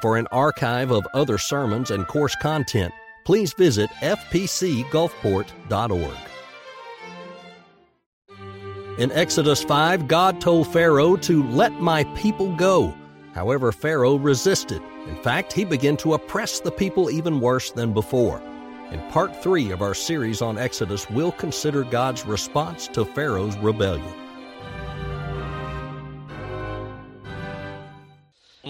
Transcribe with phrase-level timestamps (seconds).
[0.00, 2.94] For an archive of other sermons and course content,
[3.26, 6.16] please visit fpcgulfport.org.
[8.98, 12.94] In Exodus 5, God told Pharaoh to let my people go.
[13.34, 14.80] However, Pharaoh resisted.
[15.06, 18.40] In fact, he began to oppress the people even worse than before.
[18.90, 24.14] In part 3 of our series on Exodus, we'll consider God's response to Pharaoh's rebellion.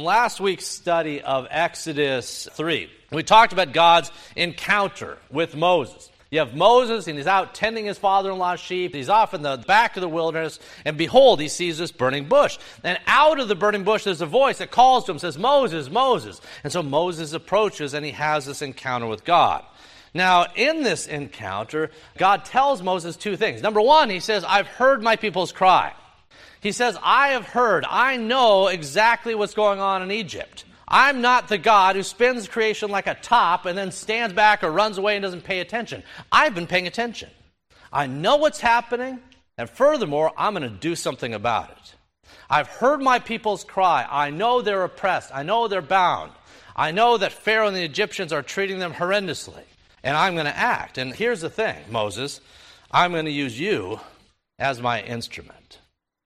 [0.03, 6.11] Last week's study of Exodus 3, we talked about God's encounter with Moses.
[6.31, 8.95] You have Moses, and he's out tending his father in law's sheep.
[8.95, 12.57] He's off in the back of the wilderness, and behold, he sees this burning bush.
[12.85, 15.91] And out of the burning bush, there's a voice that calls to him, says, Moses,
[15.91, 16.41] Moses.
[16.63, 19.65] And so Moses approaches, and he has this encounter with God.
[20.15, 23.61] Now, in this encounter, God tells Moses two things.
[23.61, 25.95] Number one, he says, I've heard my people's cry.
[26.61, 30.65] He says, I have heard, I know exactly what's going on in Egypt.
[30.87, 34.71] I'm not the God who spins creation like a top and then stands back or
[34.71, 36.03] runs away and doesn't pay attention.
[36.33, 37.31] I've been paying attention.
[37.93, 39.21] I know what's happening,
[39.57, 41.95] and furthermore, I'm going to do something about it.
[42.49, 44.07] I've heard my people's cry.
[44.11, 45.31] I know they're oppressed.
[45.33, 46.33] I know they're bound.
[46.75, 49.63] I know that Pharaoh and the Egyptians are treating them horrendously.
[50.03, 50.99] And I'm going to act.
[50.99, 52.41] And here's the thing, Moses
[52.91, 54.01] I'm going to use you
[54.59, 55.80] as my instrument.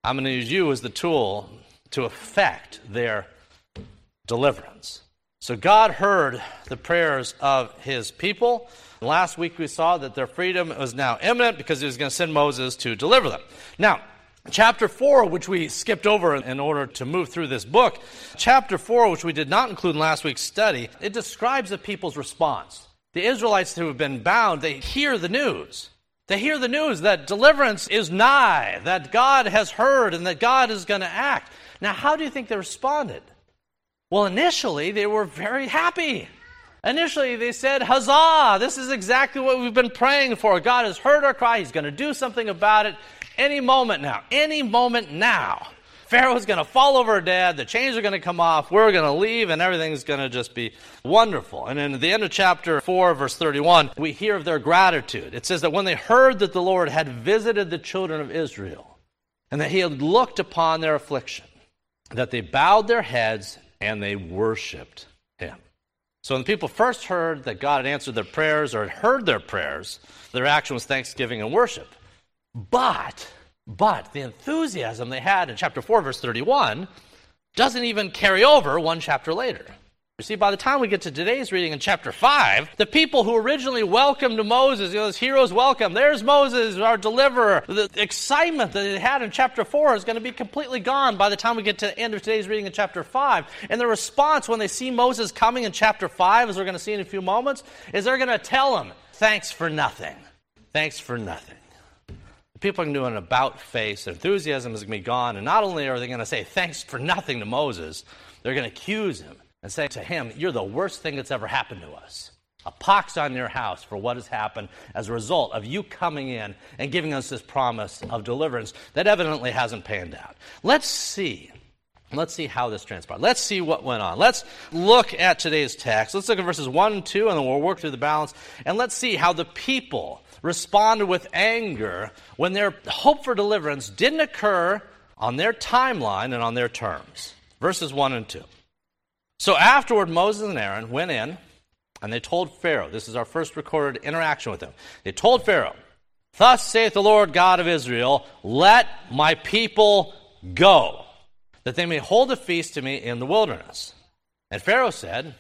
[0.05, 1.49] I'm going to use you as the tool
[1.93, 3.27] to effect their
[4.27, 5.01] deliverance.
[5.41, 8.69] So God heard the prayers of his people.
[9.01, 12.15] Last week we saw that their freedom was now imminent because he was going to
[12.15, 13.41] send Moses to deliver them.
[13.79, 14.03] Now,
[14.51, 17.99] chapter 4, which we skipped over in order to move through this book,
[18.37, 22.19] chapter 4, which we did not include in last week's study, it describes the people's
[22.19, 22.89] response.
[23.15, 25.89] The Israelites who have been bound, they hear the news.
[26.27, 30.71] They hear the news that deliverance is nigh, that God has heard, and that God
[30.71, 31.53] is going to act.
[31.81, 33.23] Now, how do you think they responded?
[34.11, 36.29] Well, initially, they were very happy.
[36.83, 38.59] Initially, they said, Huzzah!
[38.59, 40.61] This is exactly what we've been praying for.
[40.61, 41.59] God has heard our cry.
[41.59, 42.95] He's going to do something about it
[43.37, 44.23] any moment now.
[44.31, 45.69] Any moment now.
[46.07, 47.57] Pharaoh's going to fall over dead.
[47.57, 48.71] The chains are going to come off.
[48.71, 50.73] We're going to leave, and everything's going to just be
[51.05, 51.67] wonderful.
[51.67, 55.35] And in the end of chapter 4, verse 31, we hear of their gratitude.
[55.35, 58.99] It says that when they heard that the Lord had visited the children of Israel
[59.51, 61.47] and that he had looked upon their affliction,
[62.11, 65.07] that they bowed their heads and they worshiped
[65.39, 65.57] him.
[66.23, 69.27] So when the people first heard that God had answered their prayers or had heard
[69.27, 70.01] their prayers,
[70.33, 71.89] their action was thanksgiving and worship.
[72.55, 73.29] But
[73.67, 76.89] but the enthusiasm they had in chapter 4, verse 31,
[77.57, 79.65] doesn't even carry over one chapter later.
[80.19, 83.25] You see, by the time we get to today's reading in chapter 5, the people
[83.25, 88.99] who originally welcomed Moses, you know, welcome, there's Moses, our deliverer, the excitement that they
[89.01, 91.79] had in chapter 4 is going to be completely gone by the time we get
[91.79, 93.47] to the end of today's reading in chapter 5.
[93.69, 96.79] And the response when they see Moses coming in chapter 5, as we're going to
[96.79, 100.15] see in a few moments, is they're going to tell him, thanks for nothing.
[100.73, 101.57] Thanks for nothing
[102.65, 104.07] people are going to do an about face.
[104.07, 105.37] Enthusiasm is going to be gone.
[105.37, 108.05] And not only are they going to say thanks for nothing to Moses,
[108.43, 111.47] they're going to accuse him and say to him, You're the worst thing that's ever
[111.47, 112.31] happened to us.
[112.65, 116.31] A pox on your house for what has happened as a result of you coming
[116.31, 120.35] in and giving us this promise of deliverance that evidently hasn't panned out.
[120.63, 121.53] Let's see.
[122.13, 123.21] Let's see how this transpired.
[123.21, 124.19] Let's see what went on.
[124.19, 124.43] Let's
[124.73, 126.15] look at today's text.
[126.15, 128.33] Let's look at verses 1 and 2, and then we'll work through the balance.
[128.65, 134.21] And let's see how the people responded with anger when their hope for deliverance didn't
[134.21, 134.81] occur
[135.17, 137.33] on their timeline and on their terms.
[137.61, 138.43] Verses 1 and 2.
[139.39, 141.39] So afterward, Moses and Aaron went in
[142.03, 144.73] and they told Pharaoh, this is our first recorded interaction with him.
[145.03, 145.77] They told Pharaoh,
[146.37, 150.13] Thus saith the Lord God of Israel, let my people
[150.53, 151.07] go,
[151.63, 153.95] that they may hold a feast to me in the wilderness.
[154.51, 155.37] And Pharaoh said,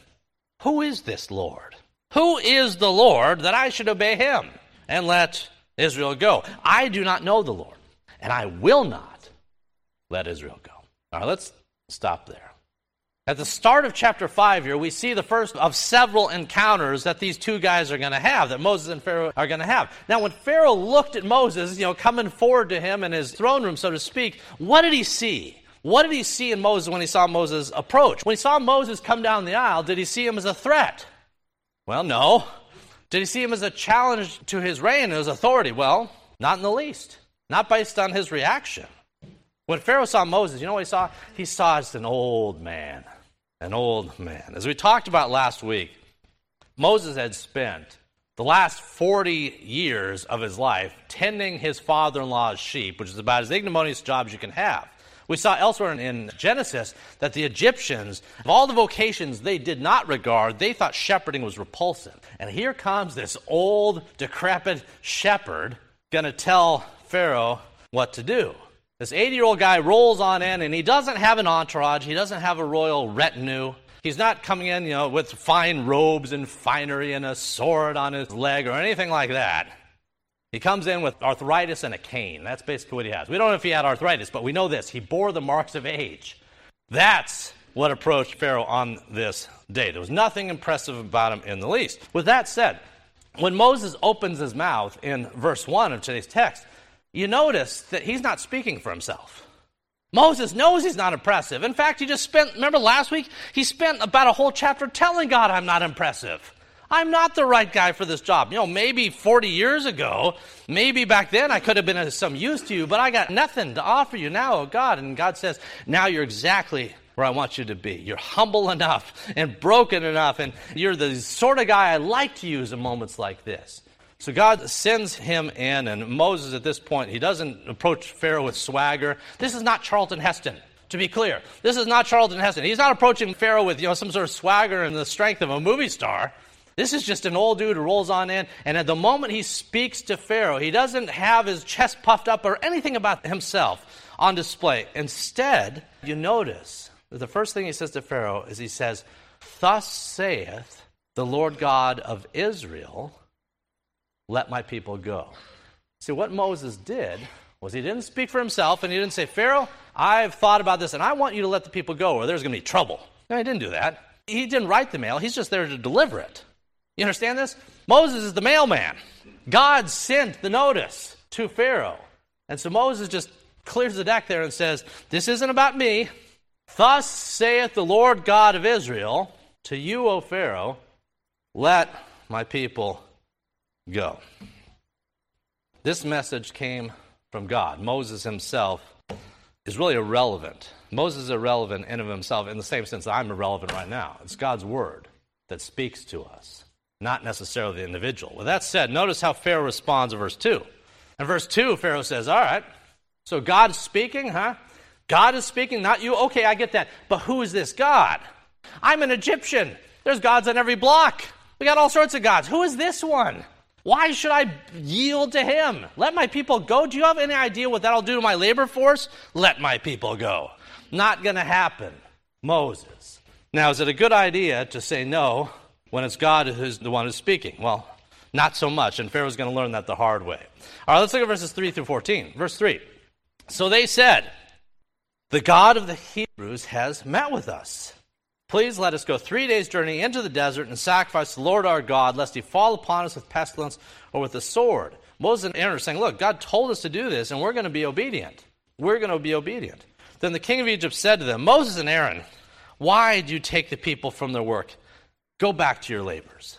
[0.62, 1.76] Who is this Lord?
[2.14, 4.48] Who is the Lord that I should obey him?
[4.88, 6.44] And let Israel go.
[6.62, 7.76] I do not know the Lord,
[8.20, 9.28] and I will not
[10.10, 10.72] let Israel go.
[11.12, 11.52] All right, let's
[11.88, 12.50] stop there.
[13.26, 17.20] At the start of chapter 5 here, we see the first of several encounters that
[17.20, 19.90] these two guys are going to have, that Moses and Pharaoh are going to have.
[20.10, 23.62] Now, when Pharaoh looked at Moses, you know, coming forward to him in his throne
[23.62, 25.56] room, so to speak, what did he see?
[25.80, 28.26] What did he see in Moses when he saw Moses approach?
[28.26, 31.06] When he saw Moses come down the aisle, did he see him as a threat?
[31.86, 32.44] Well, no.
[33.10, 35.72] Did he see him as a challenge to his reign and his authority?
[35.72, 36.10] Well,
[36.40, 37.18] not in the least.
[37.50, 38.86] Not based on his reaction.
[39.66, 41.10] When Pharaoh saw Moses, you know what he saw?
[41.36, 43.04] He saw as an old man.
[43.60, 44.52] An old man.
[44.54, 45.92] As we talked about last week,
[46.76, 47.98] Moses had spent
[48.36, 53.18] the last 40 years of his life tending his father in law's sheep, which is
[53.18, 54.88] about as ignominious job as you can have.
[55.28, 60.08] We saw elsewhere in Genesis that the Egyptians, of all the vocations they did not
[60.08, 62.18] regard, they thought shepherding was repulsive.
[62.38, 65.78] And here comes this old, decrepit shepherd
[66.12, 67.60] going to tell Pharaoh
[67.90, 68.54] what to do.
[69.00, 72.14] This 80 year old guy rolls on in, and he doesn't have an entourage, he
[72.14, 73.74] doesn't have a royal retinue.
[74.02, 78.12] He's not coming in, you know, with fine robes and finery and a sword on
[78.12, 79.66] his leg or anything like that.
[80.54, 82.44] He comes in with arthritis and a cane.
[82.44, 83.28] That's basically what he has.
[83.28, 84.88] We don't know if he had arthritis, but we know this.
[84.88, 86.40] He bore the marks of age.
[86.90, 89.90] That's what approached Pharaoh on this day.
[89.90, 91.98] There was nothing impressive about him in the least.
[92.12, 92.78] With that said,
[93.40, 96.64] when Moses opens his mouth in verse 1 of today's text,
[97.12, 99.44] you notice that he's not speaking for himself.
[100.12, 101.64] Moses knows he's not impressive.
[101.64, 103.28] In fact, he just spent, remember last week?
[103.52, 106.53] He spent about a whole chapter telling God, I'm not impressive.
[106.90, 108.52] I'm not the right guy for this job.
[108.52, 110.34] You know, maybe 40 years ago,
[110.68, 113.30] maybe back then I could have been of some use to you, but I got
[113.30, 114.98] nothing to offer you now, oh God.
[114.98, 117.94] And God says, now you're exactly where I want you to be.
[117.94, 122.46] You're humble enough and broken enough, and you're the sort of guy I like to
[122.46, 123.82] use in moments like this.
[124.18, 128.56] So God sends him in, and Moses at this point, he doesn't approach Pharaoh with
[128.56, 129.18] swagger.
[129.38, 130.56] This is not Charlton Heston
[130.90, 131.42] to be clear.
[131.62, 132.64] This is not Charlton Heston.
[132.64, 135.50] He's not approaching Pharaoh with you know some sort of swagger and the strength of
[135.50, 136.32] a movie star.
[136.76, 139.42] This is just an old dude who rolls on in, and at the moment he
[139.42, 144.34] speaks to Pharaoh, he doesn't have his chest puffed up or anything about himself on
[144.34, 144.86] display.
[144.94, 149.04] Instead, you notice that the first thing he says to Pharaoh is he says,
[149.60, 150.82] Thus saith
[151.14, 153.16] the Lord God of Israel,
[154.28, 155.28] let my people go.
[156.00, 157.20] See, what Moses did
[157.60, 160.92] was he didn't speak for himself and he didn't say, Pharaoh, I've thought about this
[160.92, 163.00] and I want you to let the people go or there's going to be trouble.
[163.30, 164.02] No, he didn't do that.
[164.26, 166.44] He didn't write the mail, he's just there to deliver it.
[166.96, 167.56] You understand this?
[167.86, 168.96] Moses is the mailman.
[169.48, 171.98] God sent the notice to Pharaoh.
[172.48, 173.30] And so Moses just
[173.64, 176.08] clears the deck there and says, This isn't about me.
[176.76, 180.78] Thus saith the Lord God of Israel to you, O Pharaoh,
[181.54, 181.88] let
[182.28, 183.02] my people
[183.90, 184.18] go.
[185.82, 186.92] This message came
[187.30, 187.80] from God.
[187.80, 188.80] Moses himself
[189.66, 190.70] is really irrelevant.
[190.90, 194.18] Moses is irrelevant in of himself in the same sense that I'm irrelevant right now.
[194.22, 195.08] It's God's word
[195.48, 196.63] that speaks to us
[197.04, 198.34] not necessarily the individual.
[198.36, 200.60] With that said, notice how Pharaoh responds in verse 2.
[201.20, 202.64] In verse 2, Pharaoh says, All right,
[203.24, 204.54] so God's speaking, huh?
[205.06, 206.16] God is speaking, not you.
[206.16, 206.88] Okay, I get that.
[207.08, 208.20] But who is this God?
[208.82, 209.76] I'm an Egyptian.
[210.02, 211.22] There's gods on every block.
[211.58, 212.48] We got all sorts of gods.
[212.48, 213.44] Who is this one?
[213.82, 215.84] Why should I yield to him?
[215.96, 216.86] Let my people go.
[216.86, 219.10] Do you have any idea what that'll do to my labor force?
[219.34, 220.50] Let my people go.
[220.90, 221.92] Not going to happen.
[222.42, 223.20] Moses.
[223.52, 225.50] Now, is it a good idea to say no
[225.90, 227.56] when it's God who's the one who's speaking?
[227.60, 227.86] Well,
[228.32, 230.40] not so much, and Pharaoh's going to learn that the hard way.
[230.88, 232.34] All right, let's look at verses 3 through 14.
[232.36, 232.80] Verse 3.
[233.48, 234.30] So they said,
[235.30, 237.92] The God of the Hebrews has met with us.
[238.48, 241.80] Please let us go three days' journey into the desert and sacrifice the Lord our
[241.80, 243.78] God, lest he fall upon us with pestilence
[244.12, 244.96] or with the sword.
[245.18, 247.64] Moses and Aaron are saying, Look, God told us to do this, and we're going
[247.64, 248.44] to be obedient.
[248.78, 249.84] We're going to be obedient.
[250.20, 252.22] Then the king of Egypt said to them, Moses and Aaron,
[252.78, 254.74] why do you take the people from their work
[255.38, 256.58] Go back to your labors.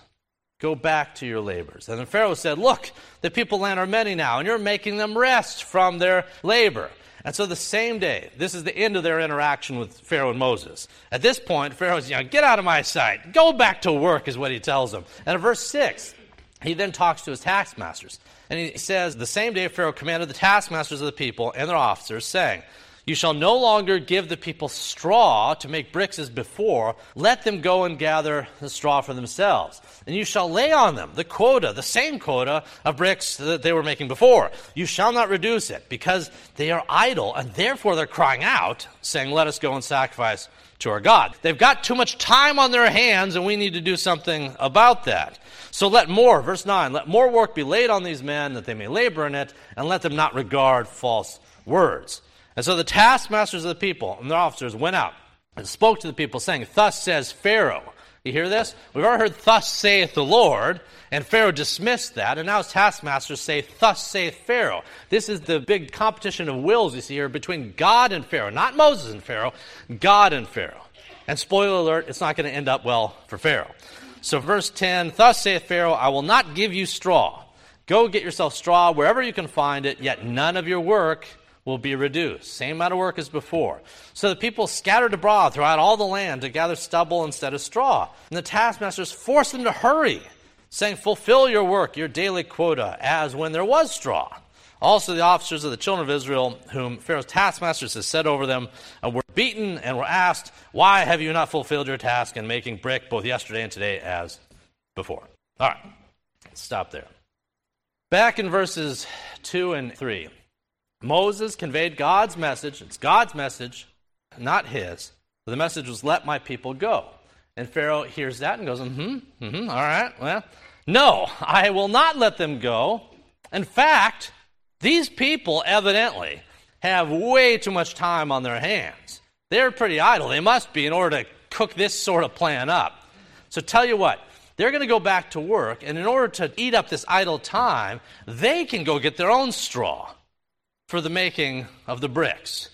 [0.59, 1.89] Go back to your labors.
[1.89, 2.91] And Pharaoh said, Look,
[3.21, 6.89] the people land are many now, and you're making them rest from their labor.
[7.25, 10.37] And so the same day, this is the end of their interaction with Pharaoh and
[10.37, 10.87] Moses.
[11.11, 13.33] At this point, Pharaoh's, you know, get out of my sight.
[13.33, 15.05] Go back to work, is what he tells them.
[15.25, 16.13] And in verse 6,
[16.61, 18.19] he then talks to his taskmasters.
[18.49, 21.75] And he says, The same day Pharaoh commanded the taskmasters of the people and their
[21.75, 22.61] officers, saying,
[23.05, 26.95] you shall no longer give the people straw to make bricks as before.
[27.13, 29.79] Let them go and gather the straw for themselves.
[30.07, 33.73] And you shall lay on them the quota, the same quota of bricks that they
[33.73, 34.51] were making before.
[34.73, 39.31] You shall not reduce it, because they are idle, and therefore they're crying out, saying,
[39.31, 41.35] Let us go and sacrifice to our God.
[41.43, 45.03] They've got too much time on their hands, and we need to do something about
[45.05, 45.37] that.
[45.69, 48.73] So let more, verse 9, let more work be laid on these men that they
[48.73, 52.21] may labor in it, and let them not regard false words.
[52.55, 55.13] And so the taskmasters of the people and their officers went out
[55.57, 57.93] and spoke to the people, saying, Thus says Pharaoh.
[58.23, 58.73] You hear this?
[58.93, 60.81] We've already heard, Thus saith the Lord,
[61.11, 64.83] and Pharaoh dismissed that, and now his taskmasters say, Thus saith Pharaoh.
[65.09, 68.75] This is the big competition of wills you see here between God and Pharaoh, not
[68.75, 69.53] Moses and Pharaoh,
[69.99, 70.81] God and Pharaoh.
[71.27, 73.71] And spoiler alert, it's not going to end up well for Pharaoh.
[74.21, 77.43] So, verse 10 Thus saith Pharaoh, I will not give you straw.
[77.85, 81.27] Go get yourself straw wherever you can find it, yet none of your work
[81.65, 82.53] will be reduced.
[82.53, 83.81] Same amount of work as before.
[84.13, 88.07] So the people scattered abroad throughout all the land to gather stubble instead of straw.
[88.29, 90.21] And the taskmasters forced them to hurry,
[90.69, 94.37] saying, Fulfill your work, your daily quota, as when there was straw.
[94.81, 98.67] Also, the officers of the children of Israel, whom Pharaoh's taskmasters had set over them,
[99.03, 102.77] uh, were beaten and were asked, Why have you not fulfilled your task in making
[102.77, 104.39] brick both yesterday and today as
[104.95, 105.23] before?
[105.59, 105.93] All right,
[106.53, 107.07] stop there.
[108.11, 109.07] Back in verses
[109.43, 110.29] 2 and 3,
[111.01, 112.81] Moses conveyed God's message.
[112.81, 113.87] It's God's message,
[114.37, 115.11] not his.
[115.45, 117.05] The message was, Let my people go.
[117.57, 120.43] And Pharaoh hears that and goes, Mm hmm, mm hmm, all right, well,
[120.87, 123.01] no, I will not let them go.
[123.51, 124.31] In fact,
[124.79, 126.41] these people evidently
[126.79, 129.21] have way too much time on their hands.
[129.49, 130.27] They're pretty idle.
[130.27, 132.93] They must be in order to cook this sort of plan up.
[133.49, 134.19] So tell you what,
[134.57, 137.39] they're going to go back to work, and in order to eat up this idle
[137.39, 140.09] time, they can go get their own straw
[140.87, 142.69] for the making of the bricks.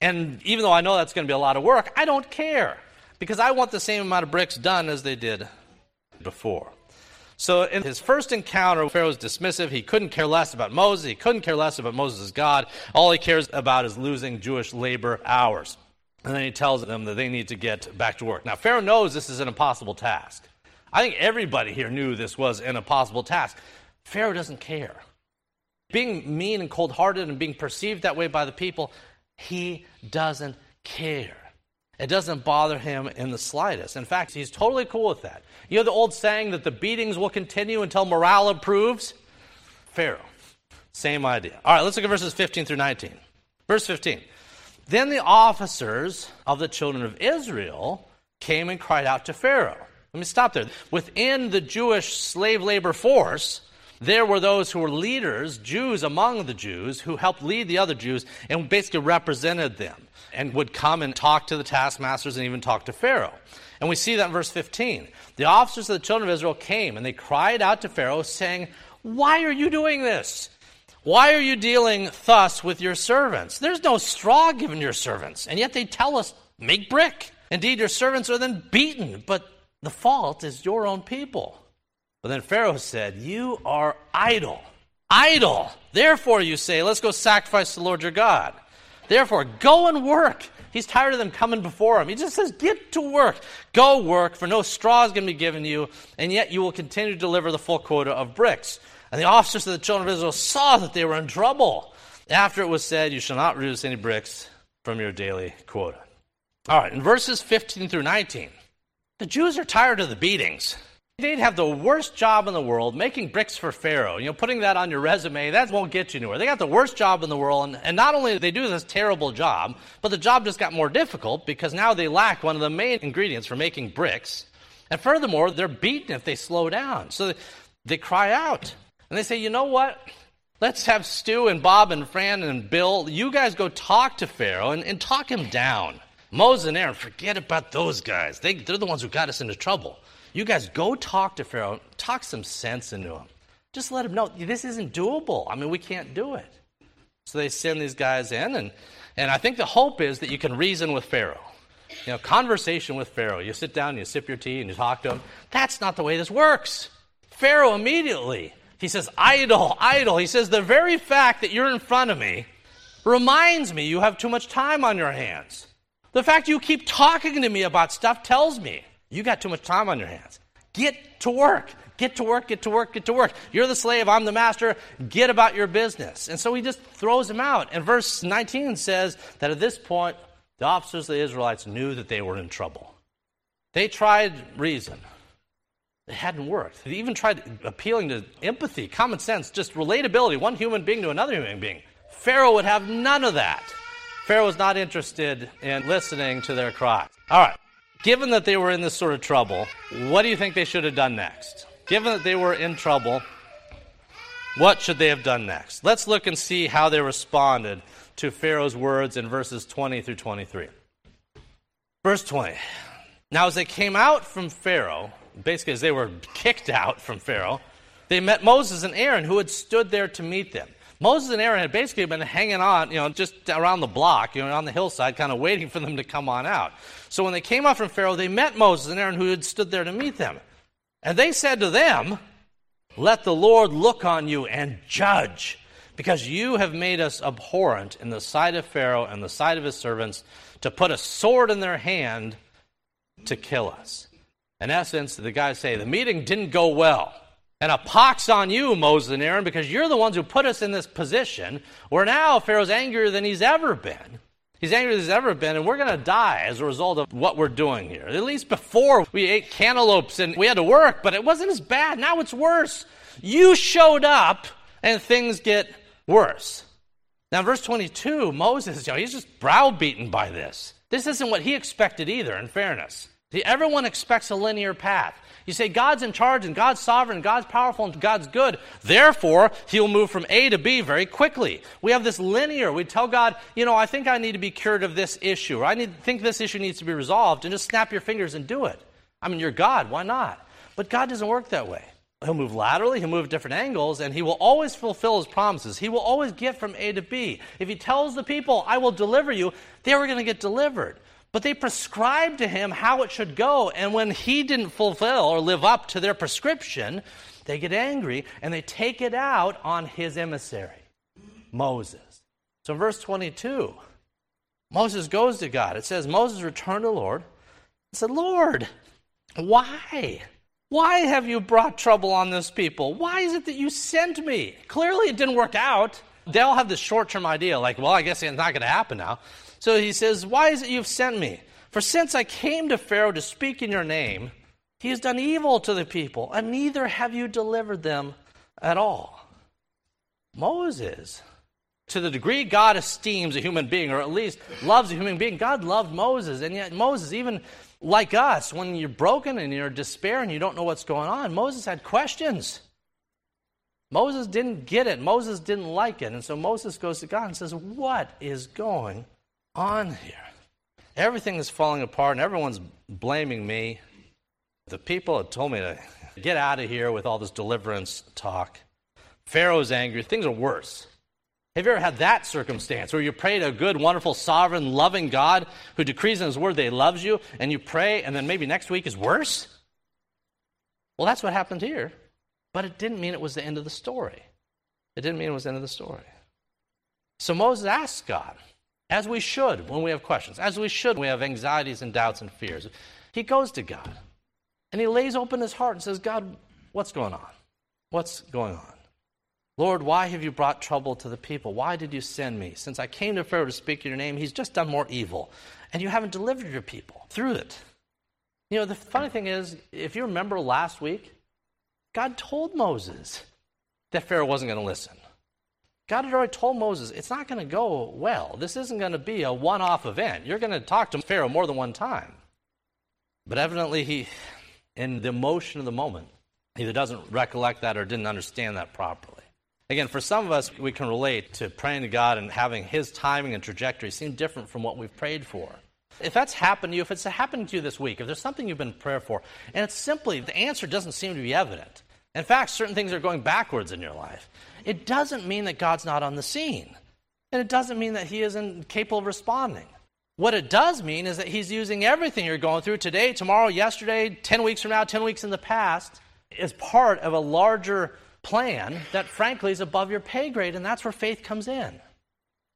[0.00, 2.30] And even though I know that's going to be a lot of work, I don't
[2.30, 2.76] care
[3.18, 5.48] because I want the same amount of bricks done as they did
[6.22, 6.70] before.
[7.36, 9.70] So, in his first encounter, Pharaoh was dismissive.
[9.70, 11.06] He couldn't care less about Moses.
[11.06, 12.66] He couldn't care less about Moses' God.
[12.94, 15.76] All he cares about is losing Jewish labor hours.
[16.24, 18.44] And then he tells them that they need to get back to work.
[18.44, 20.44] Now, Pharaoh knows this is an impossible task.
[20.92, 23.58] I think everybody here knew this was an impossible task.
[24.04, 24.94] Pharaoh doesn't care.
[25.94, 28.90] Being mean and cold hearted and being perceived that way by the people,
[29.36, 31.36] he doesn't care.
[32.00, 33.94] It doesn't bother him in the slightest.
[33.94, 35.44] In fact, he's totally cool with that.
[35.68, 39.14] You know the old saying that the beatings will continue until morale improves?
[39.92, 40.18] Pharaoh.
[40.94, 41.60] Same idea.
[41.64, 43.12] All right, let's look at verses 15 through 19.
[43.68, 44.20] Verse 15.
[44.88, 48.08] Then the officers of the children of Israel
[48.40, 49.86] came and cried out to Pharaoh.
[50.12, 50.66] Let me stop there.
[50.90, 53.60] Within the Jewish slave labor force,
[54.04, 57.94] there were those who were leaders, Jews among the Jews, who helped lead the other
[57.94, 62.60] Jews and basically represented them and would come and talk to the taskmasters and even
[62.60, 63.34] talk to Pharaoh.
[63.80, 65.08] And we see that in verse 15.
[65.36, 68.68] The officers of the children of Israel came and they cried out to Pharaoh, saying,
[69.02, 70.50] Why are you doing this?
[71.02, 73.58] Why are you dealing thus with your servants?
[73.58, 77.30] There's no straw given your servants, and yet they tell us, Make brick.
[77.50, 79.46] Indeed, your servants are then beaten, but
[79.82, 81.58] the fault is your own people.
[82.24, 84.62] But then Pharaoh said, You are idle.
[85.10, 85.70] Idle.
[85.92, 88.54] Therefore, you say, Let's go sacrifice to the Lord your God.
[89.08, 90.48] Therefore, go and work.
[90.72, 92.08] He's tired of them coming before him.
[92.08, 93.36] He just says, Get to work.
[93.74, 96.72] Go work, for no straw is going to be given you, and yet you will
[96.72, 98.80] continue to deliver the full quota of bricks.
[99.12, 101.92] And the officers of the children of Israel saw that they were in trouble.
[102.30, 104.48] After it was said, You shall not reduce any bricks
[104.82, 105.98] from your daily quota.
[106.70, 108.48] All right, in verses 15 through 19,
[109.18, 110.78] the Jews are tired of the beatings.
[111.18, 114.16] They'd have the worst job in the world making bricks for Pharaoh.
[114.16, 116.38] You know, putting that on your resume, that won't get you anywhere.
[116.38, 118.66] They got the worst job in the world, and, and not only did they do
[118.66, 122.56] this terrible job, but the job just got more difficult because now they lack one
[122.56, 124.46] of the main ingredients for making bricks.
[124.90, 127.12] And furthermore, they're beaten if they slow down.
[127.12, 127.34] So they,
[127.84, 128.74] they cry out.
[129.08, 129.96] And they say, you know what?
[130.60, 134.72] Let's have Stu and Bob and Fran and Bill, you guys go talk to Pharaoh
[134.72, 136.00] and, and talk him down.
[136.32, 138.40] Moses and Aaron, forget about those guys.
[138.40, 139.96] They, they're the ones who got us into trouble.
[140.34, 143.26] You guys go talk to Pharaoh, talk some sense into him.
[143.72, 145.46] Just let him know this isn't doable.
[145.48, 146.52] I mean, we can't do it.
[147.26, 148.72] So they send these guys in, and,
[149.16, 151.40] and I think the hope is that you can reason with Pharaoh.
[152.04, 153.38] You know, conversation with Pharaoh.
[153.38, 155.20] You sit down, you sip your tea, and you talk to him.
[155.52, 156.90] That's not the way this works.
[157.30, 160.18] Pharaoh immediately, he says, idle, idle.
[160.18, 162.46] He says, the very fact that you're in front of me
[163.04, 165.68] reminds me you have too much time on your hands.
[166.12, 169.62] The fact you keep talking to me about stuff tells me you got too much
[169.62, 170.40] time on your hands.
[170.72, 171.72] Get to work.
[171.96, 173.32] Get to work, get to work, get to work.
[173.52, 174.74] You're the slave, I'm the master.
[175.08, 176.28] Get about your business.
[176.28, 177.68] And so he just throws him out.
[177.70, 180.16] And verse 19 says that at this point,
[180.58, 182.92] the officers of the Israelites knew that they were in trouble.
[183.72, 184.98] They tried reason.
[186.08, 186.82] It hadn't worked.
[186.84, 191.34] They even tried appealing to empathy, common sense, just relatability, one human being to another
[191.34, 191.82] human being.
[192.10, 193.62] Pharaoh would have none of that.
[194.26, 197.08] Pharaoh was not interested in listening to their cries.
[197.30, 197.56] All right
[198.04, 199.66] given that they were in this sort of trouble,
[200.08, 201.66] what do you think they should have done next?
[201.86, 203.20] Given that they were in trouble,
[204.56, 205.82] what should they have done next?
[205.82, 207.82] Let's look and see how they responded
[208.16, 210.68] to Pharaoh's words in verses 20 through 23.
[212.04, 212.54] Verse 20.
[213.32, 215.10] Now, as they came out from Pharaoh,
[215.42, 217.60] basically as they were kicked out from Pharaoh,
[218.08, 220.68] they met Moses and Aaron, who had stood there to meet them.
[221.00, 224.42] Moses and Aaron had basically been hanging on, you know, just around the block, you
[224.42, 226.72] know, on the hillside, kind of waiting for them to come on out.
[227.14, 229.70] So when they came out from Pharaoh, they met Moses and Aaron, who had stood
[229.70, 230.40] there to meet them.
[231.00, 232.18] And they said to them,
[232.96, 235.60] Let the Lord look on you and judge,
[235.94, 239.62] because you have made us abhorrent in the sight of Pharaoh and the sight of
[239.62, 240.24] his servants,
[240.62, 242.34] to put a sword in their hand
[243.26, 244.08] to kill us.
[244.60, 247.14] In essence, the guys say, The meeting didn't go well.
[247.60, 250.62] And a pox on you, Moses and Aaron, because you're the ones who put us
[250.62, 254.18] in this position where now Pharaoh's angrier than he's ever been.
[254.64, 257.12] He's angrier than he's ever been, and we're going to die as a result of
[257.12, 258.06] what we're doing here.
[258.06, 261.60] At least before we ate cantaloupes and we had to work, but it wasn't as
[261.60, 261.98] bad.
[261.98, 262.86] Now it's worse.
[263.20, 264.46] You showed up,
[264.82, 265.68] and things get
[266.06, 266.64] worse.
[267.30, 270.72] Now, verse 22, Moses, you know, he's just browbeaten by this.
[270.88, 273.10] This isn't what he expected either, in fairness.
[273.42, 275.18] Everyone expects a linear path.
[275.46, 278.58] You say God's in charge and God's sovereign, and God's powerful and God's good.
[278.82, 281.62] Therefore, he'll move from A to B very quickly.
[281.82, 282.72] We have this linear.
[282.72, 285.58] We tell God, you know, I think I need to be cured of this issue,
[285.58, 288.34] or I need, think this issue needs to be resolved, and just snap your fingers
[288.34, 288.80] and do it.
[289.20, 289.90] I mean, you're God.
[289.90, 290.46] Why not?
[290.76, 291.84] But God doesn't work that way.
[292.24, 295.76] He'll move laterally, he'll move at different angles, and he will always fulfill his promises.
[295.76, 297.40] He will always get from A to B.
[297.58, 300.96] If he tells the people, I will deliver you, they were going to get delivered.
[301.34, 303.70] But they prescribed to him how it should go.
[303.70, 307.02] And when he didn't fulfill or live up to their prescription,
[307.44, 310.84] they get angry and they take it out on his emissary,
[311.50, 312.22] Moses.
[312.64, 313.74] So, verse 22,
[314.70, 315.76] Moses goes to God.
[315.76, 318.68] It says, Moses returned to the Lord and said, Lord,
[319.34, 320.22] why?
[320.68, 322.94] Why have you brought trouble on this people?
[322.94, 324.54] Why is it that you sent me?
[324.68, 326.00] Clearly, it didn't work out.
[326.28, 328.68] They all have this short term idea, like, well, I guess it's not going to
[328.68, 329.18] happen now.
[329.64, 331.40] So he says, Why is it you've sent me?
[331.70, 334.30] For since I came to Pharaoh to speak in your name,
[334.78, 338.12] he has done evil to the people, and neither have you delivered them
[338.60, 339.26] at all.
[340.36, 341.22] Moses,
[341.86, 345.38] to the degree God esteems a human being, or at least loves a human being,
[345.38, 346.42] God loved Moses.
[346.42, 347.40] And yet, Moses, even
[347.80, 351.08] like us, when you're broken and you're in despair and you don't know what's going
[351.08, 352.60] on, Moses had questions.
[353.90, 355.00] Moses didn't get it.
[355.00, 356.12] Moses didn't like it.
[356.12, 359.06] And so Moses goes to God and says, What is going
[359.54, 360.14] on here?
[360.96, 363.80] Everything is falling apart and everyone's blaming me.
[364.68, 365.78] The people had told me to
[366.20, 368.58] get out of here with all this deliverance talk.
[369.26, 370.02] Pharaoh's angry.
[370.02, 370.86] Things are worse.
[371.56, 375.08] Have you ever had that circumstance where you pray to a good, wonderful, sovereign, loving
[375.08, 375.46] God
[375.76, 378.44] who decrees in His Word that He loves you, and you pray, and then maybe
[378.44, 379.46] next week is worse?
[380.98, 381.92] Well, that's what happened here.
[382.52, 384.22] But it didn't mean it was the end of the story.
[384.96, 386.04] It didn't mean it was the end of the story.
[387.20, 388.34] So Moses asked God,
[388.90, 391.92] as we should when we have questions, as we should when we have anxieties and
[391.92, 392.68] doubts and fears.
[393.12, 393.96] He goes to God
[394.72, 396.36] and he lays open his heart and says, God,
[396.72, 397.26] what's going on?
[397.90, 398.74] What's going on?
[399.56, 401.54] Lord, why have you brought trouble to the people?
[401.54, 402.54] Why did you send me?
[402.56, 405.30] Since I came to Pharaoh to speak your name, he's just done more evil.
[405.72, 407.56] And you haven't delivered your people through it.
[408.50, 411.14] You know, the funny thing is, if you remember last week,
[411.94, 413.22] God told Moses
[413.92, 414.96] that Pharaoh wasn't going to listen.
[415.86, 418.36] God had already told Moses, it's not going to go well.
[418.38, 420.26] This isn't going to be a one off event.
[420.26, 422.12] You're going to talk to Pharaoh more than one time.
[423.26, 424.08] But evidently, he,
[424.76, 426.08] in the emotion of the moment,
[426.58, 429.22] either doesn't recollect that or didn't understand that properly.
[429.70, 432.90] Again, for some of us, we can relate to praying to God and having His
[432.90, 435.50] timing and trajectory seem different from what we've prayed for.
[436.00, 438.48] If that's happened to you, if it's happened to you this week, if there's something
[438.48, 439.22] you've been praying for,
[439.54, 441.82] and it's simply the answer doesn't seem to be evident.
[442.14, 444.28] In fact, certain things are going backwards in your life
[444.64, 446.74] it doesn't mean that God's not on the scene.
[447.32, 449.66] And it doesn't mean that He isn't capable of responding.
[450.16, 454.10] What it does mean is that He's using everything you're going through today, tomorrow, yesterday,
[454.10, 456.00] 10 weeks from now, 10 weeks in the past,
[456.38, 460.54] as part of a larger plan that, frankly, is above your pay grade.
[460.54, 461.80] And that's where faith comes in.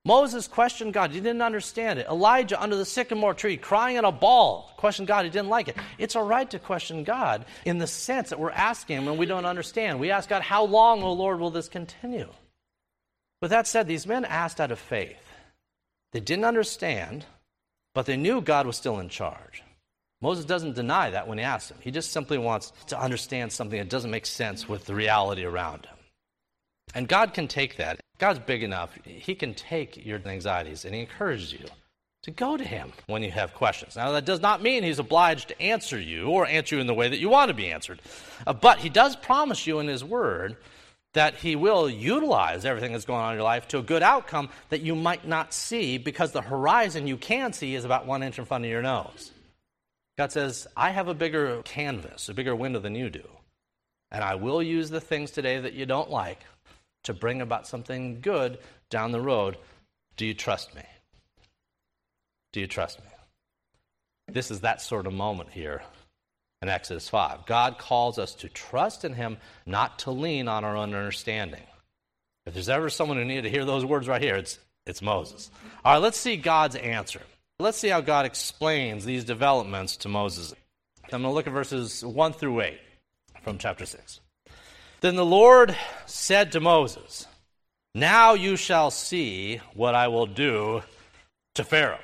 [0.08, 1.10] Moses questioned God.
[1.10, 2.06] He didn't understand it.
[2.08, 5.26] Elijah under the sycamore tree crying in a ball questioned God.
[5.26, 5.76] He didn't like it.
[5.98, 9.44] It's all right to question God in the sense that we're asking when we don't
[9.44, 10.00] understand.
[10.00, 12.30] We ask God, How long, O Lord, will this continue?
[13.42, 15.22] With that said, these men asked out of faith.
[16.12, 17.26] They didn't understand,
[17.94, 19.62] but they knew God was still in charge.
[20.22, 21.76] Moses doesn't deny that when he asks him.
[21.82, 25.84] He just simply wants to understand something that doesn't make sense with the reality around
[25.84, 25.97] him.
[26.94, 28.00] And God can take that.
[28.18, 28.98] God's big enough.
[29.04, 31.66] He can take your anxieties and He encourages you
[32.22, 33.96] to go to Him when you have questions.
[33.96, 36.94] Now, that does not mean He's obliged to answer you or answer you in the
[36.94, 38.00] way that you want to be answered.
[38.46, 40.56] Uh, but He does promise you in His Word
[41.14, 44.48] that He will utilize everything that's going on in your life to a good outcome
[44.70, 48.38] that you might not see because the horizon you can see is about one inch
[48.38, 49.32] in front of your nose.
[50.16, 53.22] God says, I have a bigger canvas, a bigger window than you do.
[54.10, 56.40] And I will use the things today that you don't like
[57.08, 58.58] to bring about something good
[58.90, 59.56] down the road.
[60.16, 60.82] Do you trust me?
[62.52, 63.10] Do you trust me?
[64.28, 65.82] This is that sort of moment here
[66.60, 67.46] in Exodus 5.
[67.46, 71.62] God calls us to trust in Him, not to lean on our own understanding.
[72.44, 75.50] If there's ever someone who needed to hear those words right here, it's, it's Moses.
[75.84, 77.22] All right, let's see God's answer.
[77.58, 80.54] Let's see how God explains these developments to Moses.
[81.04, 82.78] I'm going to look at verses 1 through 8
[83.42, 84.20] from chapter 6.
[85.00, 87.26] Then the Lord said to Moses,
[87.94, 90.82] Now you shall see what I will do
[91.54, 92.00] to Pharaoh.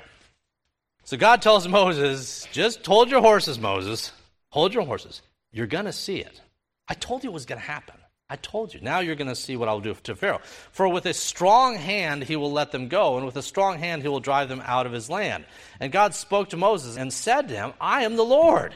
[1.03, 4.11] So God tells Moses, Just hold your horses, Moses.
[4.49, 5.21] Hold your horses.
[5.51, 6.41] You're going to see it.
[6.87, 7.95] I told you it was going to happen.
[8.29, 8.79] I told you.
[8.81, 10.41] Now you're going to see what I'll do to Pharaoh.
[10.71, 14.01] For with a strong hand he will let them go, and with a strong hand
[14.01, 15.45] he will drive them out of his land.
[15.79, 18.75] And God spoke to Moses and said to him, I am the Lord.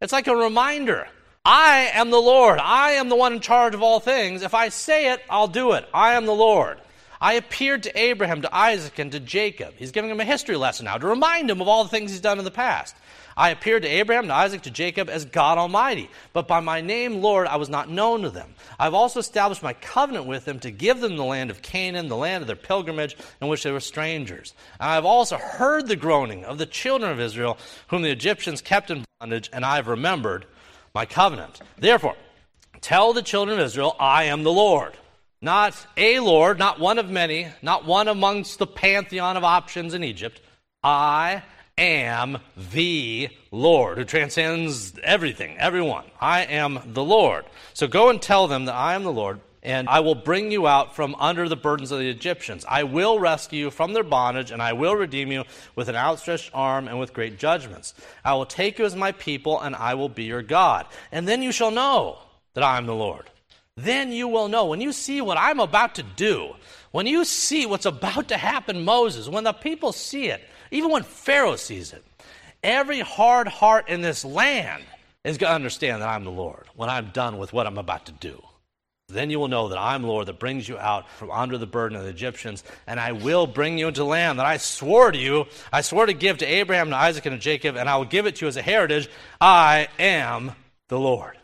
[0.00, 1.08] It's like a reminder.
[1.48, 2.58] I am the Lord.
[2.58, 4.42] I am the one in charge of all things.
[4.42, 5.88] If I say it, I'll do it.
[5.94, 6.80] I am the Lord.
[7.20, 9.74] I appeared to Abraham, to Isaac, and to Jacob.
[9.76, 12.20] He's giving him a history lesson now to remind him of all the things he's
[12.20, 12.96] done in the past.
[13.36, 16.10] I appeared to Abraham, to Isaac, to Jacob as God Almighty.
[16.32, 18.56] But by my name, Lord, I was not known to them.
[18.76, 22.16] I've also established my covenant with them to give them the land of Canaan, the
[22.16, 24.52] land of their pilgrimage, in which they were strangers.
[24.80, 27.56] And I've also heard the groaning of the children of Israel,
[27.86, 30.46] whom the Egyptians kept in bondage, and I've remembered
[30.96, 31.60] my covenant.
[31.76, 32.16] Therefore,
[32.80, 34.94] tell the children of Israel, I am the Lord.
[35.42, 40.02] Not a Lord, not one of many, not one amongst the pantheon of options in
[40.02, 40.40] Egypt.
[40.82, 41.42] I
[41.76, 42.38] am
[42.72, 46.04] the Lord, who transcends everything, everyone.
[46.18, 47.44] I am the Lord.
[47.74, 50.68] So go and tell them that I am the Lord, and I will bring you
[50.68, 52.64] out from under the burdens of the Egyptians.
[52.68, 55.42] I will rescue you from their bondage, and I will redeem you
[55.74, 57.92] with an outstretched arm and with great judgments.
[58.24, 60.86] I will take you as my people, and I will be your God.
[61.10, 62.18] And then you shall know
[62.54, 63.28] that I am the Lord.
[63.74, 64.66] Then you will know.
[64.66, 66.54] When you see what I'm about to do,
[66.92, 71.02] when you see what's about to happen, Moses, when the people see it, even when
[71.02, 72.04] Pharaoh sees it,
[72.62, 74.84] every hard heart in this land
[75.24, 78.06] is going to understand that I'm the Lord when I'm done with what I'm about
[78.06, 78.40] to do.
[79.08, 81.96] Then you will know that I'm Lord that brings you out from under the burden
[81.96, 85.46] of the Egyptians, and I will bring you into land that I swore to you.
[85.72, 88.26] I swore to give to Abraham, to Isaac, and to Jacob, and I will give
[88.26, 89.08] it to you as a heritage.
[89.40, 90.52] I am
[90.88, 91.38] the Lord.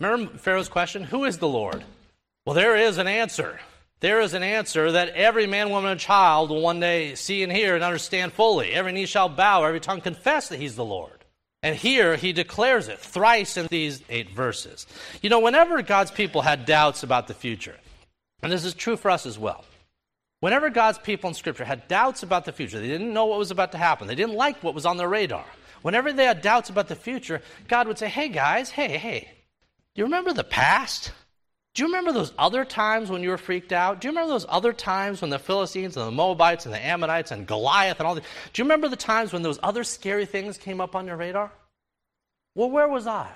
[0.00, 1.04] Remember Pharaoh's question?
[1.04, 1.82] Who is the Lord?
[2.44, 3.60] Well, there is an answer
[4.02, 7.52] there is an answer that every man, woman, and child will one day see and
[7.52, 8.72] hear and understand fully.
[8.72, 11.21] Every knee shall bow, every tongue confess that he's the Lord.
[11.62, 14.86] And here he declares it thrice in these eight verses.
[15.22, 17.76] You know, whenever God's people had doubts about the future,
[18.42, 19.64] and this is true for us as well,
[20.40, 23.52] whenever God's people in Scripture had doubts about the future, they didn't know what was
[23.52, 25.44] about to happen, they didn't like what was on their radar.
[25.82, 29.30] Whenever they had doubts about the future, God would say, Hey guys, hey, hey,
[29.94, 31.12] you remember the past?
[31.74, 34.00] Do you remember those other times when you were freaked out?
[34.00, 37.30] Do you remember those other times when the Philistines and the Moabites and the Ammonites
[37.30, 38.26] and Goliath and all the Do
[38.62, 41.50] you remember the times when those other scary things came up on your radar?
[42.54, 43.30] Well, where was I?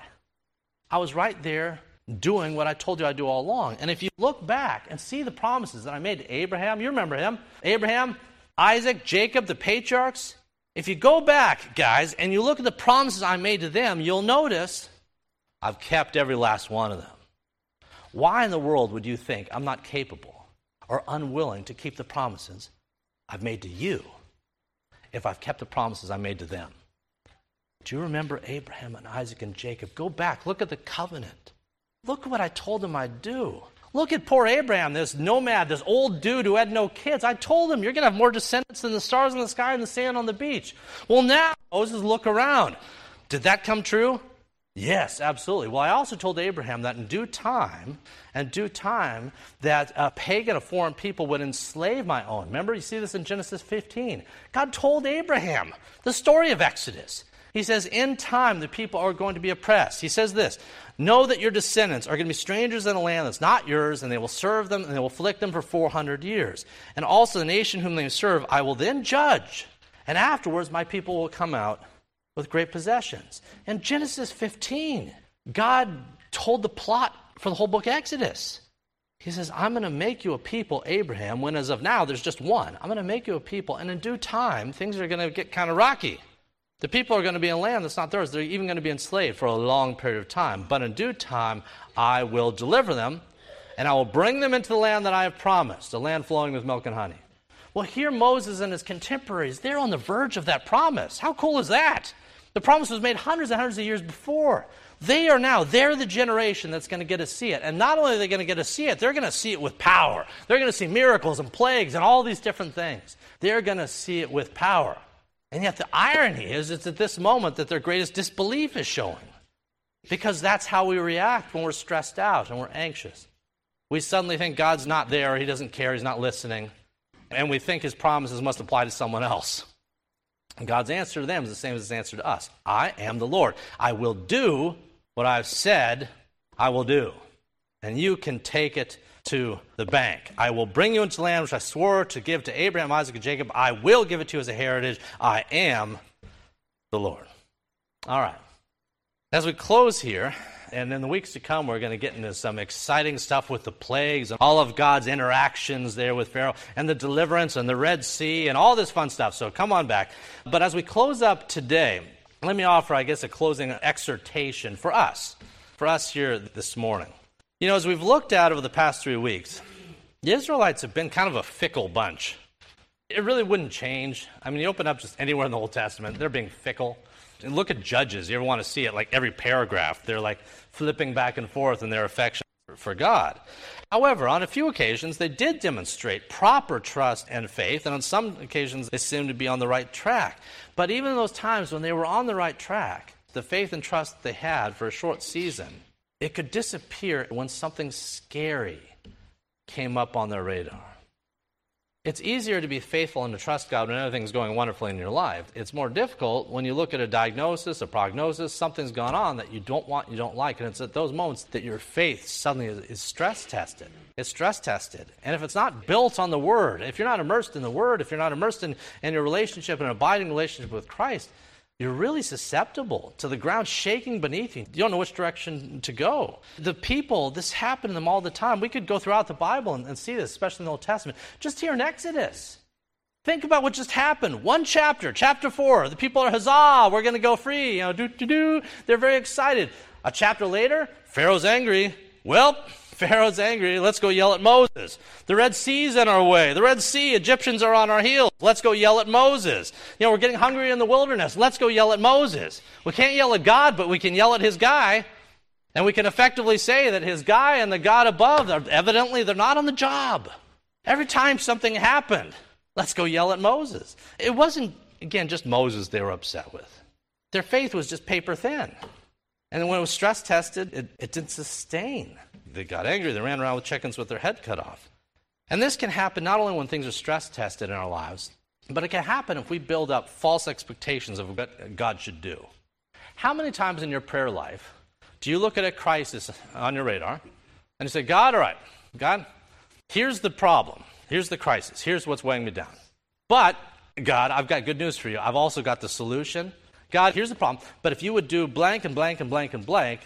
[0.90, 1.80] I was right there
[2.20, 3.78] doing what I told you I'd do all along.
[3.80, 6.88] And if you look back and see the promises that I made to Abraham, you
[6.88, 8.16] remember him Abraham,
[8.58, 10.34] Isaac, Jacob, the patriarchs.
[10.74, 14.02] If you go back, guys, and you look at the promises I made to them,
[14.02, 14.90] you'll notice
[15.62, 17.15] I've kept every last one of them.
[18.16, 20.46] Why in the world would you think I'm not capable
[20.88, 22.70] or unwilling to keep the promises
[23.28, 24.02] I've made to you
[25.12, 26.70] if I've kept the promises I made to them?
[27.84, 29.94] Do you remember Abraham and Isaac and Jacob?
[29.94, 31.52] Go back, look at the covenant.
[32.06, 33.62] Look at what I told them I'd do.
[33.92, 37.22] Look at poor Abraham, this nomad, this old dude who had no kids.
[37.22, 39.74] I told him, You're going to have more descendants than the stars in the sky
[39.74, 40.74] and the sand on the beach.
[41.06, 42.78] Well, now, Moses, look around.
[43.28, 44.22] Did that come true?
[44.78, 45.68] Yes, absolutely.
[45.68, 47.96] Well, I also told Abraham that in due time,
[48.34, 52.48] and due time, that a pagan, a foreign people would enslave my own.
[52.48, 54.22] Remember, you see this in Genesis 15.
[54.52, 57.24] God told Abraham the story of Exodus.
[57.54, 60.02] He says, In time, the people are going to be oppressed.
[60.02, 60.58] He says this
[60.98, 64.02] Know that your descendants are going to be strangers in a land that's not yours,
[64.02, 66.66] and they will serve them, and they will afflict them for 400 years.
[66.96, 69.66] And also, the nation whom they serve, I will then judge.
[70.06, 71.80] And afterwards, my people will come out
[72.36, 73.42] with great possessions.
[73.66, 75.12] In Genesis 15,
[75.52, 78.60] God told the plot for the whole book Exodus.
[79.18, 82.22] He says, I'm going to make you a people, Abraham, when as of now there's
[82.22, 82.76] just one.
[82.80, 85.34] I'm going to make you a people, and in due time, things are going to
[85.34, 86.20] get kind of rocky.
[86.80, 88.30] The people are going to be in land that's not theirs.
[88.30, 90.66] They're even going to be enslaved for a long period of time.
[90.68, 91.62] But in due time,
[91.96, 93.22] I will deliver them,
[93.78, 96.52] and I will bring them into the land that I have promised, a land flowing
[96.52, 97.16] with milk and honey.
[97.72, 101.18] Well, here Moses and his contemporaries, they're on the verge of that promise.
[101.18, 102.12] How cool is that?
[102.56, 104.64] The promise was made hundreds and hundreds of years before.
[105.02, 107.60] They are now, they're the generation that's going to get to see it.
[107.62, 109.52] And not only are they going to get to see it, they're going to see
[109.52, 110.24] it with power.
[110.48, 113.18] They're going to see miracles and plagues and all these different things.
[113.40, 114.96] They're going to see it with power.
[115.52, 119.28] And yet the irony is it's at this moment that their greatest disbelief is showing.
[120.08, 123.28] Because that's how we react when we're stressed out and we're anxious.
[123.90, 126.70] We suddenly think God's not there, He doesn't care, He's not listening.
[127.30, 129.66] And we think His promises must apply to someone else.
[130.56, 133.18] And God's answer to them is the same as his answer to us I am
[133.18, 133.54] the Lord.
[133.78, 134.74] I will do
[135.14, 136.08] what I've said
[136.58, 137.12] I will do.
[137.82, 140.32] and you can take it to the bank.
[140.38, 143.14] I will bring you into the land which I swore to give to Abraham, Isaac,
[143.16, 143.50] and Jacob.
[143.54, 145.00] I will give it to you as a heritage.
[145.20, 145.98] I am
[146.92, 147.24] the Lord.
[148.06, 148.38] All right.
[149.36, 150.34] As we close here,
[150.72, 153.64] and in the weeks to come, we're going to get into some exciting stuff with
[153.64, 157.76] the plagues and all of God's interactions there with Pharaoh and the deliverance and the
[157.76, 159.34] Red Sea and all this fun stuff.
[159.34, 160.10] So come on back.
[160.50, 162.00] But as we close up today,
[162.42, 165.36] let me offer, I guess, a closing exhortation for us,
[165.76, 167.12] for us here this morning.
[167.60, 169.60] You know, as we've looked at over the past three weeks,
[170.22, 172.38] the Israelites have been kind of a fickle bunch.
[173.10, 174.28] It really wouldn't change.
[174.42, 176.96] I mean, you open up just anywhere in the Old Testament, they're being fickle.
[177.46, 178.28] And look at Judges.
[178.28, 178.92] You ever want to see it?
[178.94, 180.40] Like every paragraph, they're like
[180.72, 183.40] flipping back and forth in their affection for God.
[183.92, 188.36] However, on a few occasions, they did demonstrate proper trust and faith, and on some
[188.42, 190.40] occasions, they seemed to be on the right track.
[190.74, 193.82] But even in those times when they were on the right track, the faith and
[193.82, 195.68] trust they had for a short season
[196.18, 198.80] it could disappear when something scary
[199.66, 200.95] came up on their radar.
[202.06, 205.10] It's easier to be faithful and to trust God when everything's going wonderfully in your
[205.10, 205.50] life.
[205.56, 209.52] It's more difficult when you look at a diagnosis, a prognosis, something's gone on that
[209.52, 212.66] you don't want, you don't like, and it's at those moments that your faith suddenly
[212.66, 213.88] is, is stress tested.
[214.16, 215.06] It's stress tested.
[215.24, 218.00] And if it's not built on the Word, if you're not immersed in the Word,
[218.00, 221.28] if you're not immersed in, in your relationship, an abiding relationship with Christ,
[221.78, 224.62] you're really susceptible to the ground shaking beneath you.
[224.72, 226.38] You don't know which direction to go.
[226.58, 228.60] The people, this happened to them all the time.
[228.60, 231.18] We could go throughout the Bible and, and see this, especially in the Old Testament.
[231.38, 232.58] Just here in Exodus.
[233.24, 234.42] Think about what just happened.
[234.42, 235.88] One chapter, chapter four.
[235.88, 237.74] The people are huzzah, we're going to go free.
[237.74, 238.62] You know, do do do.
[238.86, 239.68] They're very excited.
[240.04, 241.94] A chapter later, Pharaoh's angry.
[242.24, 242.56] Well,
[242.96, 243.78] Pharaoh's angry.
[243.78, 244.98] Let's go yell at Moses.
[245.26, 246.54] The Red Sea's in our way.
[246.54, 248.30] The Red Sea, Egyptians are on our heels.
[248.40, 249.70] Let's go yell at Moses.
[249.98, 251.36] You know, we're getting hungry in the wilderness.
[251.36, 252.62] Let's go yell at Moses.
[252.84, 255.04] We can't yell at God, but we can yell at his guy.
[255.74, 259.34] And we can effectively say that his guy and the God above, are, evidently, they're
[259.34, 260.30] not on the job.
[260.86, 262.32] Every time something happened,
[262.76, 263.94] let's go yell at Moses.
[264.18, 266.82] It wasn't, again, just Moses they were upset with.
[267.32, 268.74] Their faith was just paper thin.
[269.52, 272.16] And when it was stress tested, it, it didn't sustain
[272.56, 273.12] they got angry.
[273.12, 274.90] They ran around with chickens with their head cut off.
[275.48, 278.32] And this can happen not only when things are stress tested in our lives,
[278.68, 282.44] but it can happen if we build up false expectations of what God should do.
[283.14, 284.74] How many times in your prayer life
[285.20, 287.20] do you look at a crisis on your radar
[287.78, 288.56] and you say, God, all right,
[288.96, 289.24] God,
[289.88, 290.82] here's the problem.
[291.08, 291.80] Here's the crisis.
[291.80, 292.74] Here's what's weighing me down.
[293.28, 293.56] But,
[294.02, 295.18] God, I've got good news for you.
[295.18, 296.52] I've also got the solution.
[296.90, 297.64] God, here's the problem.
[297.82, 300.00] But if you would do blank and blank and blank and blank,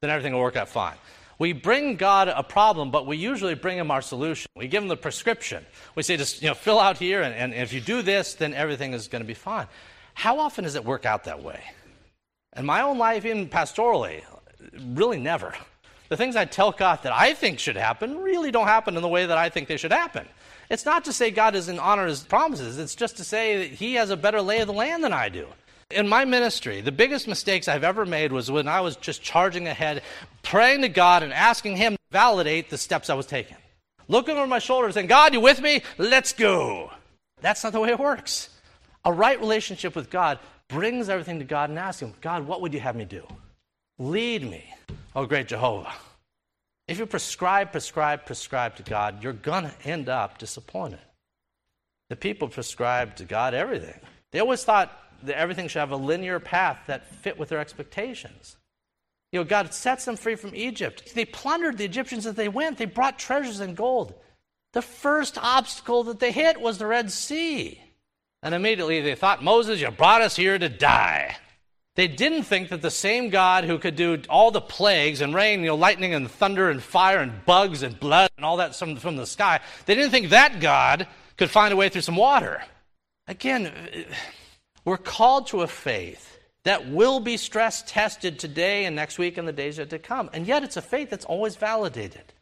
[0.00, 0.96] then everything will work out fine.
[1.42, 4.48] We bring God a problem, but we usually bring him our solution.
[4.54, 5.66] We give him the prescription.
[5.96, 8.54] We say, just you know, fill out here, and, and if you do this, then
[8.54, 9.66] everything is going to be fine.
[10.14, 11.60] How often does it work out that way?
[12.56, 14.22] In my own life, even pastorally,
[14.94, 15.52] really never.
[16.10, 19.08] The things I tell God that I think should happen really don't happen in the
[19.08, 20.28] way that I think they should happen.
[20.70, 23.94] It's not to say God doesn't honor his promises, it's just to say that he
[23.94, 25.48] has a better lay of the land than I do.
[25.92, 29.68] In my ministry, the biggest mistakes I've ever made was when I was just charging
[29.68, 30.02] ahead,
[30.42, 33.56] praying to God and asking Him to validate the steps I was taking.
[34.08, 35.82] Looking over my shoulder and God, you with me?
[35.98, 36.90] Let's go.
[37.40, 38.48] That's not the way it works.
[39.04, 42.72] A right relationship with God brings everything to God and asks Him, God, what would
[42.72, 43.26] you have me do?
[43.98, 44.64] Lead me,
[45.14, 45.92] oh great Jehovah.
[46.88, 50.98] If you prescribe, prescribe, prescribe to God, you're going to end up disappointed.
[52.08, 53.98] The people prescribed to God everything.
[54.32, 54.90] They always thought
[55.26, 58.56] that everything should have a linear path that fit with their expectations.
[59.32, 61.14] You know, God sets them free from Egypt.
[61.14, 62.78] They plundered the Egyptians as they went.
[62.78, 64.14] They brought treasures and gold.
[64.72, 67.80] The first obstacle that they hit was the Red Sea.
[68.42, 71.36] And immediately they thought, Moses, you brought us here to die.
[71.94, 75.60] They didn't think that the same God who could do all the plagues and rain,
[75.60, 78.96] you know, lightning and thunder and fire and bugs and blood and all that from,
[78.96, 81.06] from the sky, they didn't think that God
[81.36, 82.62] could find a way through some water.
[83.28, 83.72] Again,
[84.84, 89.46] we're called to a faith that will be stress tested today and next week and
[89.46, 90.30] the days yet to come.
[90.32, 92.32] And yet it's a faith that's always validated.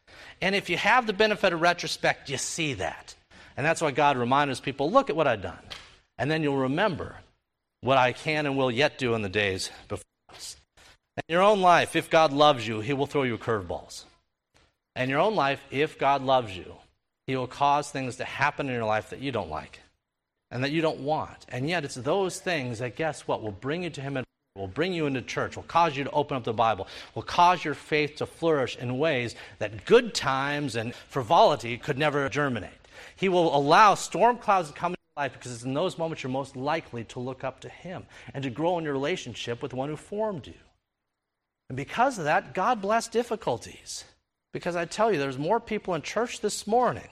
[0.41, 3.15] And if you have the benefit of retrospect, you see that.
[3.57, 5.59] And that's why God reminds his people look at what I've done.
[6.19, 7.17] And then you'll remember
[7.81, 10.57] what I can and will yet do in the days before us.
[11.17, 14.05] In your own life, if God loves you, he will throw you curveballs.
[14.97, 16.75] In your own life, if God loves you,
[17.27, 19.81] he will cause things to happen in your life that you don't like
[20.51, 21.47] and that you don't want.
[21.49, 24.67] And yet, it's those things that, guess what, will bring you to Him and will
[24.67, 27.75] bring you into church, will cause you to open up the Bible, will cause your
[27.75, 32.71] faith to flourish in ways that good times and frivolity could never germinate.
[33.17, 36.23] He will allow storm clouds to come into your life because it's in those moments
[36.23, 39.71] you're most likely to look up to Him and to grow in your relationship with
[39.71, 40.55] the one who formed you.
[41.69, 44.05] And because of that, God bless difficulties.
[44.53, 47.09] Because I tell you, there's more people in church this morning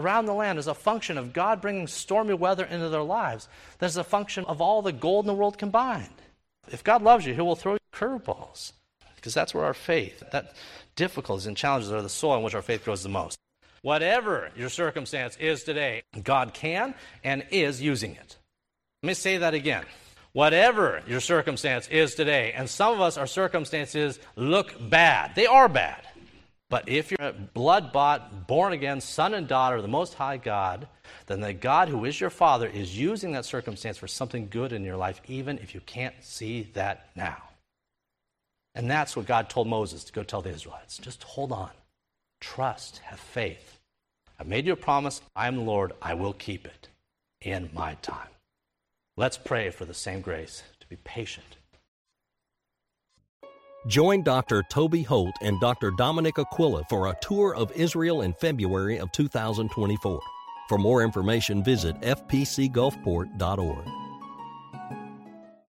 [0.00, 3.96] around the land is a function of God bringing stormy weather into their lives That's
[3.96, 6.08] a function of all the gold in the world combined.
[6.68, 8.72] If God loves you, He will throw you curveballs
[9.16, 10.54] because that's where our faith, that
[10.96, 13.36] difficulties and challenges are the soil in which our faith grows the most.
[13.82, 18.36] Whatever your circumstance is today, God can and is using it.
[19.02, 19.84] Let me say that again.
[20.32, 25.34] Whatever your circumstance is today, and some of us, our circumstances look bad.
[25.34, 26.02] They are bad.
[26.70, 30.36] But if you're a blood bought, born again son and daughter of the Most High
[30.36, 30.86] God,
[31.26, 34.84] then the God who is your Father is using that circumstance for something good in
[34.84, 37.42] your life, even if you can't see that now.
[38.76, 40.98] And that's what God told Moses to go tell the Israelites.
[40.98, 41.70] Just hold on,
[42.40, 43.80] trust, have faith.
[44.38, 45.20] I've made you a promise.
[45.34, 45.92] I am the Lord.
[46.00, 46.88] I will keep it
[47.42, 48.28] in my time.
[49.16, 51.56] Let's pray for the same grace to be patient
[53.86, 54.62] Join Dr.
[54.70, 55.90] Toby Holt and Dr.
[55.92, 60.20] Dominic Aquila for a tour of Israel in February of 2024.
[60.68, 63.99] For more information, visit fpcgulfport.org.